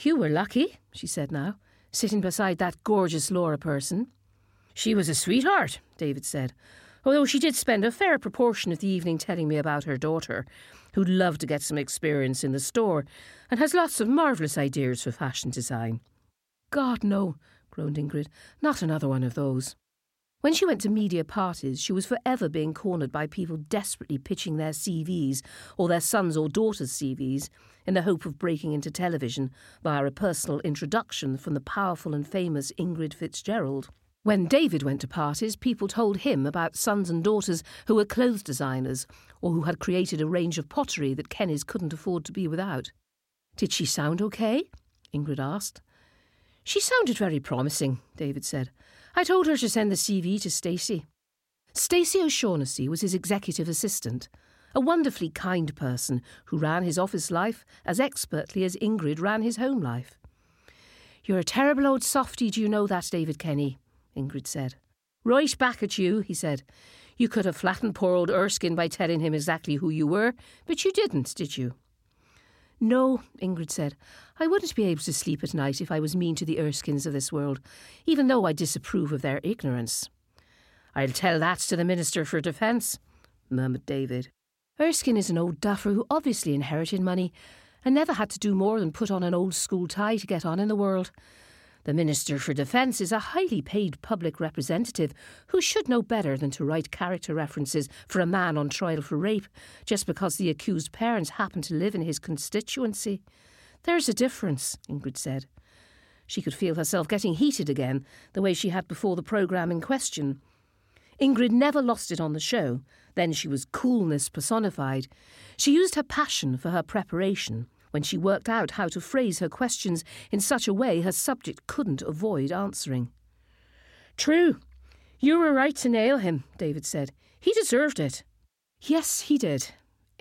[0.00, 1.56] You were lucky, she said now,
[1.90, 4.06] sitting beside that gorgeous Laura person.
[4.72, 6.52] She was a sweetheart, David said,
[7.04, 10.46] although she did spend a fair proportion of the evening telling me about her daughter,
[10.94, 13.06] who'd love to get some experience in the store
[13.50, 16.00] and has lots of marvellous ideas for fashion design.
[16.70, 17.34] God, no,
[17.70, 18.28] groaned Ingrid,
[18.62, 19.74] not another one of those.
[20.40, 24.56] When she went to media parties, she was forever being cornered by people desperately pitching
[24.56, 25.42] their CVs
[25.76, 27.48] or their sons' or daughters' CVs
[27.86, 29.50] in the hope of breaking into television
[29.82, 33.90] via a personal introduction from the powerful and famous Ingrid Fitzgerald.
[34.22, 38.44] When David went to parties, people told him about sons and daughters who were clothes
[38.44, 39.08] designers
[39.40, 42.92] or who had created a range of pottery that Kennys couldn't afford to be without.
[43.56, 44.70] Did she sound okay?
[45.12, 45.82] Ingrid asked.
[46.68, 48.68] She sounded very promising, David said.
[49.16, 51.06] I told her to send the CV to Stacey.
[51.72, 54.28] Stacey O'Shaughnessy was his executive assistant,
[54.74, 59.56] a wonderfully kind person who ran his office life as expertly as Ingrid ran his
[59.56, 60.18] home life.
[61.24, 63.78] You're a terrible old softy, do you know that, David Kenny?
[64.14, 64.74] Ingrid said.
[65.24, 66.64] Right back at you, he said.
[67.16, 70.34] You could have flattened poor old Erskine by telling him exactly who you were,
[70.66, 71.76] but you didn't, did you?
[72.80, 73.96] No, Ingrid said.
[74.38, 77.06] I wouldn't be able to sleep at night if I was mean to the Erskines
[77.06, 77.60] of this world,
[78.06, 80.08] even though I disapprove of their ignorance.
[80.94, 82.98] I'll tell that to the Minister for Defence,
[83.50, 84.30] murmured David.
[84.80, 87.32] Erskine is an old duffer who obviously inherited money
[87.84, 90.46] and never had to do more than put on an old school tie to get
[90.46, 91.10] on in the world.
[91.84, 95.14] The Minister for Defence is a highly paid public representative
[95.48, 99.16] who should know better than to write character references for a man on trial for
[99.16, 99.46] rape
[99.86, 103.22] just because the accused parents happen to live in his constituency.
[103.84, 105.46] There's a difference, Ingrid said.
[106.26, 109.80] She could feel herself getting heated again, the way she had before the programme in
[109.80, 110.42] question.
[111.20, 112.80] Ingrid never lost it on the show.
[113.14, 115.08] Then she was coolness personified.
[115.56, 119.48] She used her passion for her preparation when she worked out how to phrase her
[119.48, 123.10] questions in such a way her subject couldn't avoid answering.
[124.16, 124.58] True.
[125.20, 127.12] You were right to nail him, David said.
[127.40, 128.22] He deserved it.
[128.80, 129.70] Yes, he did,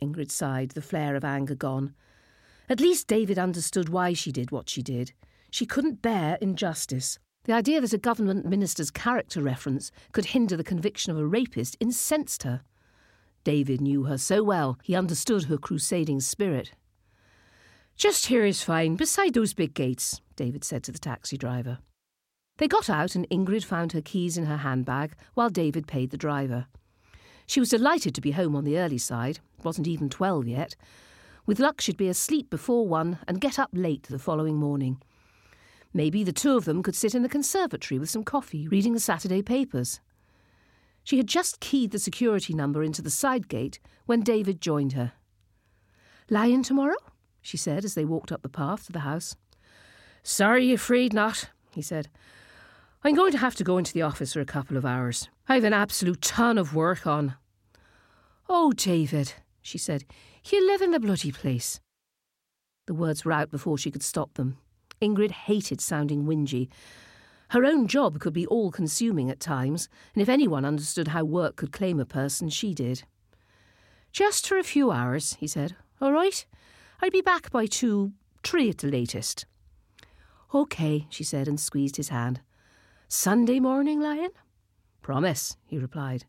[0.01, 1.93] Ingrid sighed, the flare of anger gone.
[2.69, 5.13] At least David understood why she did what she did.
[5.51, 7.17] She couldn't bear injustice.
[7.45, 11.77] The idea that a government minister's character reference could hinder the conviction of a rapist
[11.79, 12.61] incensed her.
[13.45, 16.73] David knew her so well, he understood her crusading spirit.
[17.97, 21.79] Just here is fine, beside those big gates, David said to the taxi driver.
[22.57, 26.17] They got out, and Ingrid found her keys in her handbag while David paid the
[26.17, 26.67] driver.
[27.47, 30.75] She was delighted to be home on the early side, wasn't even twelve yet.
[31.47, 35.01] With luck, she'd be asleep before one and get up late the following morning.
[35.91, 38.99] Maybe the two of them could sit in the conservatory with some coffee, reading the
[38.99, 40.01] Saturday papers.
[41.03, 45.13] She had just keyed the security number into the side gate when David joined her.
[46.29, 46.97] Lie in tomorrow?
[47.47, 49.37] She said as they walked up the path to the house.
[50.21, 52.09] Sorry, afraid not, he said.
[53.05, 55.29] I'm going to have to go into the office for a couple of hours.
[55.47, 57.35] I've an absolute ton of work on.
[58.49, 60.03] Oh, David, she said,
[60.43, 61.79] you live in the bloody place.
[62.85, 64.57] The words were out before she could stop them.
[65.01, 66.67] Ingrid hated sounding whingy.
[67.51, 71.55] Her own job could be all consuming at times, and if anyone understood how work
[71.55, 73.03] could claim a person, she did.
[74.11, 75.77] Just for a few hours, he said.
[76.01, 76.45] All right?
[77.01, 78.13] I'll be back by two,
[78.43, 79.45] three at the latest.
[80.53, 82.41] OK, she said and squeezed his hand.
[83.07, 84.31] Sunday morning, Lion?
[85.01, 86.25] Promise, he replied.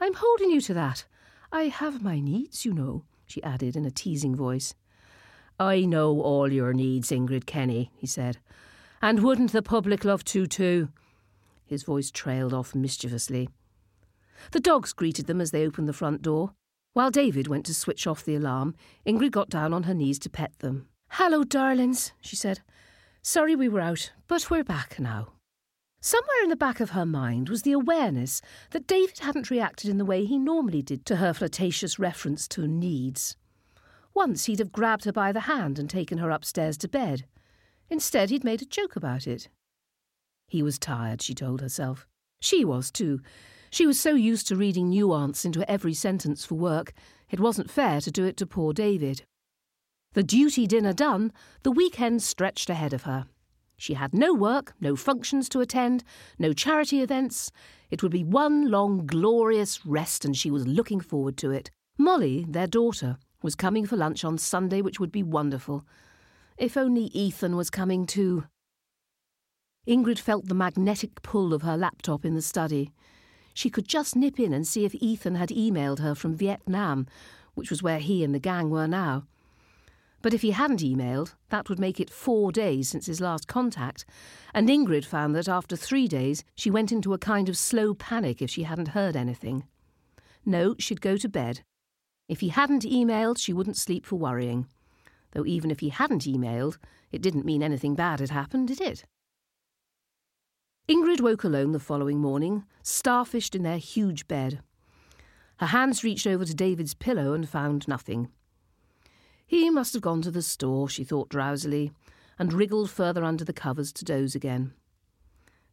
[0.00, 1.04] I'm holding you to that.
[1.52, 4.74] I have my needs, you know, she added in a teasing voice.
[5.58, 8.38] I know all your needs, Ingrid Kenny, he said.
[9.02, 10.88] And wouldn't the public love to, too?
[11.66, 13.50] His voice trailed off mischievously.
[14.52, 16.54] The dogs greeted them as they opened the front door.
[16.92, 18.74] While David went to switch off the alarm,
[19.06, 20.88] Ingrid got down on her knees to pet them.
[21.10, 22.60] Hello, darlings, she said.
[23.22, 25.28] Sorry we were out, but we're back now.
[26.00, 28.40] Somewhere in the back of her mind was the awareness
[28.70, 32.66] that David hadn't reacted in the way he normally did to her flirtatious reference to
[32.66, 33.36] needs.
[34.14, 37.26] Once he'd have grabbed her by the hand and taken her upstairs to bed.
[37.88, 39.48] Instead, he'd made a joke about it.
[40.48, 42.06] He was tired, she told herself.
[42.40, 43.20] She was too,
[43.70, 46.92] she was so used to reading nuance into every sentence for work,
[47.30, 49.22] it wasn't fair to do it to poor David.
[50.12, 51.32] The duty dinner done,
[51.62, 53.26] the weekend stretched ahead of her.
[53.76, 56.04] She had no work, no functions to attend,
[56.38, 57.50] no charity events.
[57.90, 61.70] It would be one long, glorious rest, and she was looking forward to it.
[61.96, 65.86] Molly, their daughter, was coming for lunch on Sunday, which would be wonderful.
[66.58, 68.44] If only Ethan was coming too.
[69.88, 72.92] Ingrid felt the magnetic pull of her laptop in the study.
[73.60, 77.06] She could just nip in and see if Ethan had emailed her from Vietnam,
[77.52, 79.26] which was where he and the gang were now.
[80.22, 84.06] But if he hadn't emailed, that would make it four days since his last contact,
[84.54, 88.40] and Ingrid found that after three days she went into a kind of slow panic
[88.40, 89.64] if she hadn't heard anything.
[90.46, 91.60] No, she'd go to bed.
[92.28, 94.68] If he hadn't emailed, she wouldn't sleep for worrying.
[95.32, 96.78] Though even if he hadn't emailed,
[97.12, 99.04] it didn't mean anything bad had happened, did it?
[100.90, 104.60] Ingrid woke alone the following morning, starfished in their huge bed.
[105.58, 108.28] Her hands reached over to David's pillow and found nothing.
[109.46, 111.92] He must have gone to the store, she thought drowsily,
[112.40, 114.72] and wriggled further under the covers to doze again.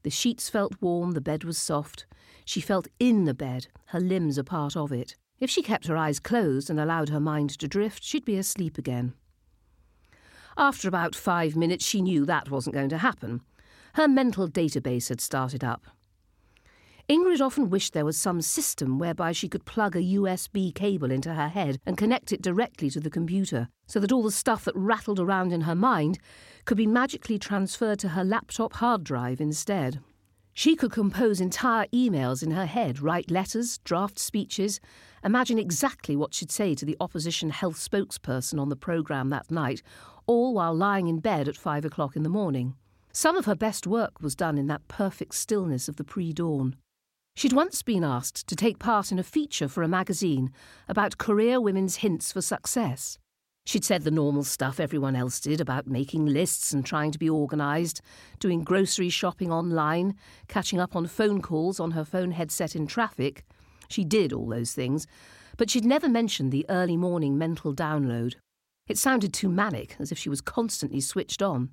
[0.04, 2.06] The sheets felt warm, the bed was soft.
[2.46, 5.16] She felt in the bed, her limbs a part of it.
[5.40, 8.78] If she kept her eyes closed and allowed her mind to drift, she'd be asleep
[8.78, 9.16] again.
[10.56, 13.42] After about five minutes, she knew that wasn't going to happen.
[13.94, 15.86] Her mental database had started up.
[17.10, 21.36] Ingrid often wished there was some system whereby she could plug a USB cable into
[21.36, 24.76] her head and connect it directly to the computer, so that all the stuff that
[24.76, 26.20] rattled around in her mind
[26.66, 30.02] could be magically transferred to her laptop hard drive instead.
[30.54, 34.82] She could compose entire emails in her head, write letters, draft speeches,
[35.24, 39.82] imagine exactly what she'd say to the opposition health spokesperson on the programme that night,
[40.26, 42.76] all while lying in bed at five o'clock in the morning.
[43.20, 46.76] Some of her best work was done in that perfect stillness of the pre dawn.
[47.36, 50.52] She'd once been asked to take part in a feature for a magazine
[50.88, 53.18] about career women's hints for success.
[53.66, 57.28] She'd said the normal stuff everyone else did about making lists and trying to be
[57.28, 58.04] organised,
[58.38, 60.14] doing grocery shopping online,
[60.48, 63.44] catching up on phone calls on her phone headset in traffic.
[63.90, 65.08] She did all those things,
[65.58, 68.36] but she'd never mentioned the early morning mental download.
[68.88, 71.72] It sounded too manic, as if she was constantly switched on.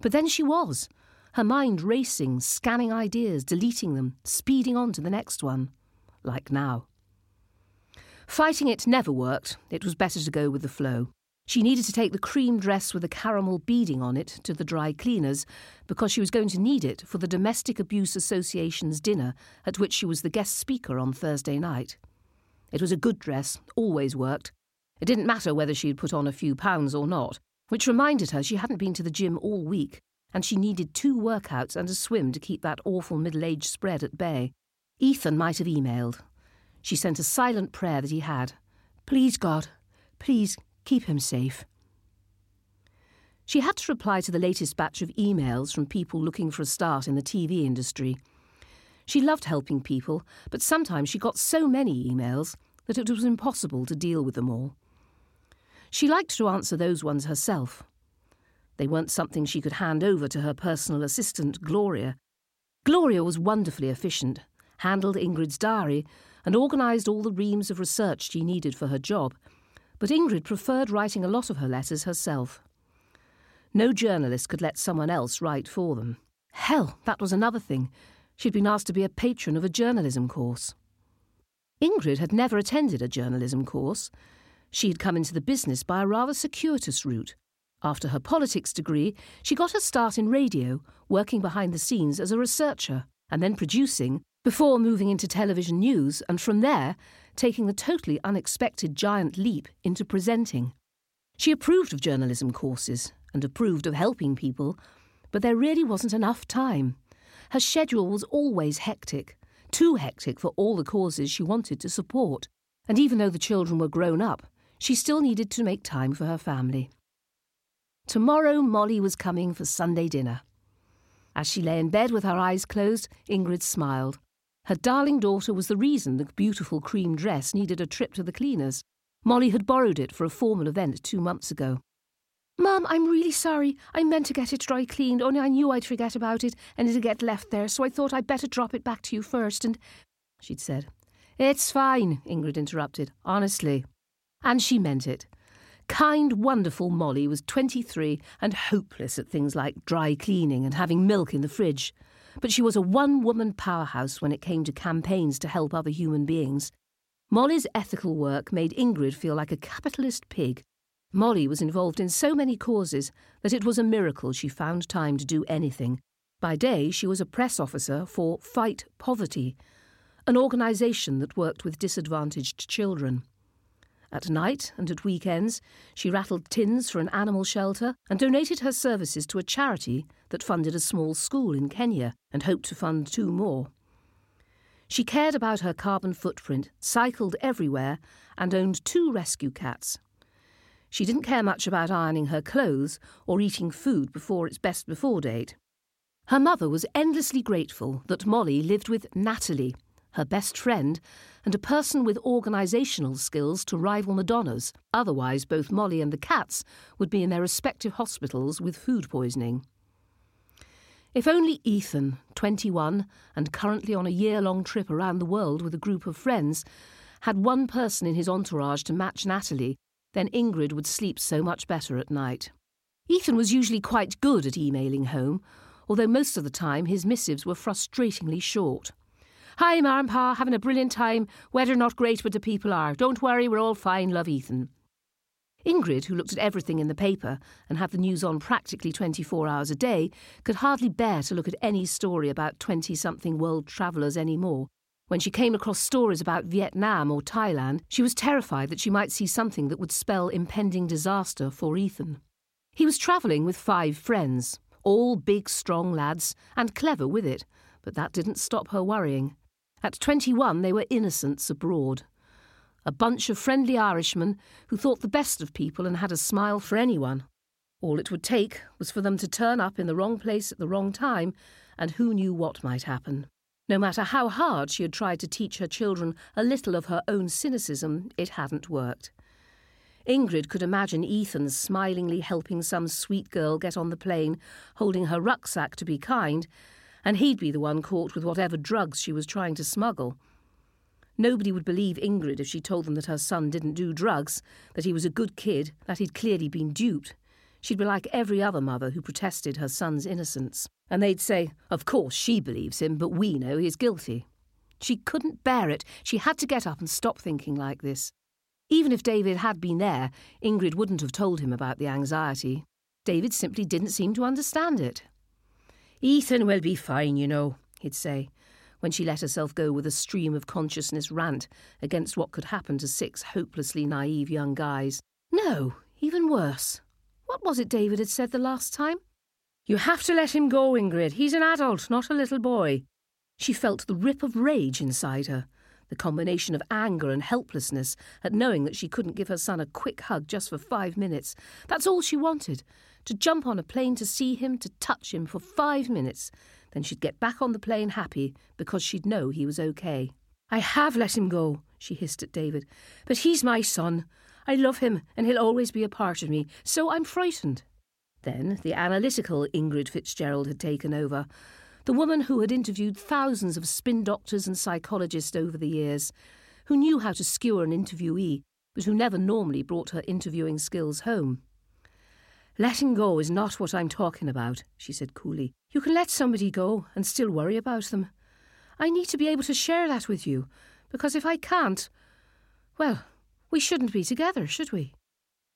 [0.00, 0.88] But then she was,
[1.32, 5.70] her mind racing, scanning ideas, deleting them, speeding on to the next one,
[6.22, 6.86] like now.
[8.26, 9.56] Fighting it never worked.
[9.70, 11.08] It was better to go with the flow.
[11.46, 14.64] She needed to take the cream dress with the caramel beading on it to the
[14.64, 15.46] dry cleaners
[15.86, 19.34] because she was going to need it for the Domestic Abuse Association's dinner
[19.64, 21.96] at which she was the guest speaker on Thursday night.
[22.70, 24.52] It was a good dress, always worked.
[25.00, 28.30] It didn't matter whether she had put on a few pounds or not, which reminded
[28.30, 30.00] her she hadn't been to the gym all week
[30.32, 34.02] and she needed two workouts and a swim to keep that awful middle age spread
[34.02, 34.52] at bay.
[34.98, 36.20] Ethan might have emailed.
[36.82, 38.52] She sent a silent prayer that he had.
[39.06, 39.68] Please, God,
[40.18, 41.64] please keep him safe.
[43.46, 46.66] She had to reply to the latest batch of emails from people looking for a
[46.66, 48.18] start in the TV industry.
[49.06, 52.56] She loved helping people, but sometimes she got so many emails
[52.86, 54.74] that it was impossible to deal with them all.
[55.90, 57.84] She liked to answer those ones herself,
[58.78, 62.16] they weren't something she could hand over to her personal assistant, Gloria.
[62.84, 64.40] Gloria was wonderfully efficient,
[64.78, 66.06] handled Ingrid's diary,
[66.46, 69.34] and organised all the reams of research she needed for her job,
[69.98, 72.62] but Ingrid preferred writing a lot of her letters herself.
[73.74, 76.16] No journalist could let someone else write for them.
[76.52, 77.90] Hell, that was another thing.
[78.36, 80.74] She'd been asked to be a patron of a journalism course.
[81.82, 84.10] Ingrid had never attended a journalism course.
[84.70, 87.34] She had come into the business by a rather circuitous route,
[87.82, 92.32] after her politics degree, she got her start in radio, working behind the scenes as
[92.32, 96.96] a researcher, and then producing, before moving into television news, and from there,
[97.36, 100.72] taking the totally unexpected giant leap into presenting.
[101.36, 104.76] She approved of journalism courses and approved of helping people,
[105.30, 106.96] but there really wasn't enough time.
[107.50, 109.36] Her schedule was always hectic,
[109.70, 112.48] too hectic for all the causes she wanted to support,
[112.88, 114.48] and even though the children were grown up,
[114.78, 116.90] she still needed to make time for her family.
[118.06, 120.40] Tomorrow Molly was coming for Sunday dinner.
[121.36, 124.18] As she lay in bed with her eyes closed, Ingrid smiled.
[124.64, 128.32] Her darling daughter was the reason the beautiful cream dress needed a trip to the
[128.32, 128.82] cleaners.
[129.24, 131.80] Molly had borrowed it for a formal event two months ago.
[132.58, 133.76] Mum, I'm really sorry.
[133.94, 136.88] I meant to get it dry cleaned, only I knew I'd forget about it and
[136.88, 139.64] it'd get left there, so I thought I'd better drop it back to you first
[139.64, 139.78] and.
[140.40, 140.86] She'd said.
[141.38, 143.84] It's fine, Ingrid interrupted, honestly.
[144.42, 145.26] And she meant it.
[145.88, 151.32] Kind, wonderful Molly was 23 and hopeless at things like dry cleaning and having milk
[151.32, 151.94] in the fridge.
[152.40, 155.90] But she was a one woman powerhouse when it came to campaigns to help other
[155.90, 156.70] human beings.
[157.30, 160.62] Molly's ethical work made Ingrid feel like a capitalist pig.
[161.12, 163.10] Molly was involved in so many causes
[163.42, 166.00] that it was a miracle she found time to do anything.
[166.40, 169.56] By day, she was a press officer for Fight Poverty,
[170.26, 173.22] an organisation that worked with disadvantaged children.
[174.10, 175.60] At night and at weekends,
[175.94, 180.42] she rattled tins for an animal shelter and donated her services to a charity that
[180.42, 183.68] funded a small school in Kenya and hoped to fund two more.
[184.88, 187.98] She cared about her carbon footprint, cycled everywhere,
[188.38, 189.98] and owned two rescue cats.
[190.88, 195.20] She didn't care much about ironing her clothes or eating food before its best before
[195.20, 195.54] date.
[196.28, 199.74] Her mother was endlessly grateful that Molly lived with Natalie,
[200.12, 201.00] her best friend,
[201.44, 204.72] and a person with organisational skills to rival Madonna's.
[204.92, 206.64] Otherwise, both Molly and the cats
[206.98, 209.64] would be in their respective hospitals with food poisoning.
[211.14, 215.74] If only Ethan, 21, and currently on a year long trip around the world with
[215.74, 216.64] a group of friends,
[217.22, 219.76] had one person in his entourage to match Natalie,
[220.14, 222.50] then Ingrid would sleep so much better at night.
[223.08, 225.40] Ethan was usually quite good at emailing home,
[225.88, 228.92] although most of the time his missives were frustratingly short.
[229.58, 231.26] Hi, Ma and Pa, having a brilliant time.
[231.52, 232.94] Weather not great, but the people are.
[232.94, 234.68] Don't worry, we're all fine, love Ethan.
[235.66, 239.48] Ingrid, who looked at everything in the paper and had the news on practically 24
[239.48, 240.12] hours a day,
[240.44, 244.68] could hardly bear to look at any story about 20 something world travellers anymore.
[245.08, 249.10] When she came across stories about Vietnam or Thailand, she was terrified that she might
[249.10, 252.20] see something that would spell impending disaster for Ethan.
[252.76, 257.44] He was travelling with five friends, all big, strong lads, and clever with it,
[257.82, 259.34] but that didn't stop her worrying.
[259.82, 262.02] At 21, they were innocents abroad.
[262.84, 266.58] A bunch of friendly Irishmen who thought the best of people and had a smile
[266.58, 267.24] for anyone.
[267.80, 270.58] All it would take was for them to turn up in the wrong place at
[270.58, 271.32] the wrong time,
[271.78, 273.26] and who knew what might happen.
[273.68, 277.02] No matter how hard she had tried to teach her children a little of her
[277.06, 279.12] own cynicism, it hadn't worked.
[280.08, 284.38] Ingrid could imagine Ethan smilingly helping some sweet girl get on the plane,
[284.76, 286.48] holding her rucksack to be kind,
[287.04, 290.16] and he'd be the one caught with whatever drugs she was trying to smuggle.
[291.16, 294.40] Nobody would believe Ingrid if she told them that her son didn't do drugs,
[294.74, 297.14] that he was a good kid, that he'd clearly been duped.
[297.60, 300.68] She'd be like every other mother who protested her son's innocence.
[300.88, 304.26] And they'd say, Of course she believes him, but we know he's guilty.
[304.80, 305.84] She couldn't bear it.
[306.04, 308.12] She had to get up and stop thinking like this.
[308.70, 310.10] Even if David had been there,
[310.42, 312.64] Ingrid wouldn't have told him about the anxiety.
[313.04, 315.02] David simply didn't seem to understand it.
[316.00, 318.28] Ethan will be fine, you know, he'd say,
[318.80, 321.48] when she let herself go with a stream of consciousness rant
[321.82, 325.00] against what could happen to six hopelessly naive young guys.
[325.32, 326.80] No, even worse.
[327.26, 328.98] What was it David had said the last time?
[329.66, 331.12] You have to let him go, Ingrid.
[331.12, 332.84] He's an adult, not a little boy.
[333.36, 335.46] She felt the rip of rage inside her,
[335.88, 339.66] the combination of anger and helplessness at knowing that she couldn't give her son a
[339.66, 341.34] quick hug just for five minutes.
[341.66, 342.62] That's all she wanted
[343.04, 346.30] to jump on a plane to see him, to touch him for five minutes.
[346.72, 350.10] Then she'd get back on the plane happy because she'd know he was okay.
[350.50, 352.66] I have let him go, she hissed at David,
[353.06, 354.04] but he's my son.
[354.46, 357.62] I love him and he'll always be a part of me, so I'm frightened.
[358.22, 361.26] Then the analytical Ingrid Fitzgerald had taken over,
[361.84, 366.12] the woman who had interviewed thousands of spin doctors and psychologists over the years,
[366.66, 368.42] who knew how to skewer an interviewee,
[368.74, 371.40] but who never normally brought her interviewing skills home.
[372.60, 375.52] Letting go is not what I'm talking about, she said coolly.
[375.70, 378.08] You can let somebody go and still worry about them.
[378.80, 380.48] I need to be able to share that with you,
[380.90, 381.88] because if I can't,
[382.76, 383.04] well,
[383.50, 384.92] we shouldn't be together, should we?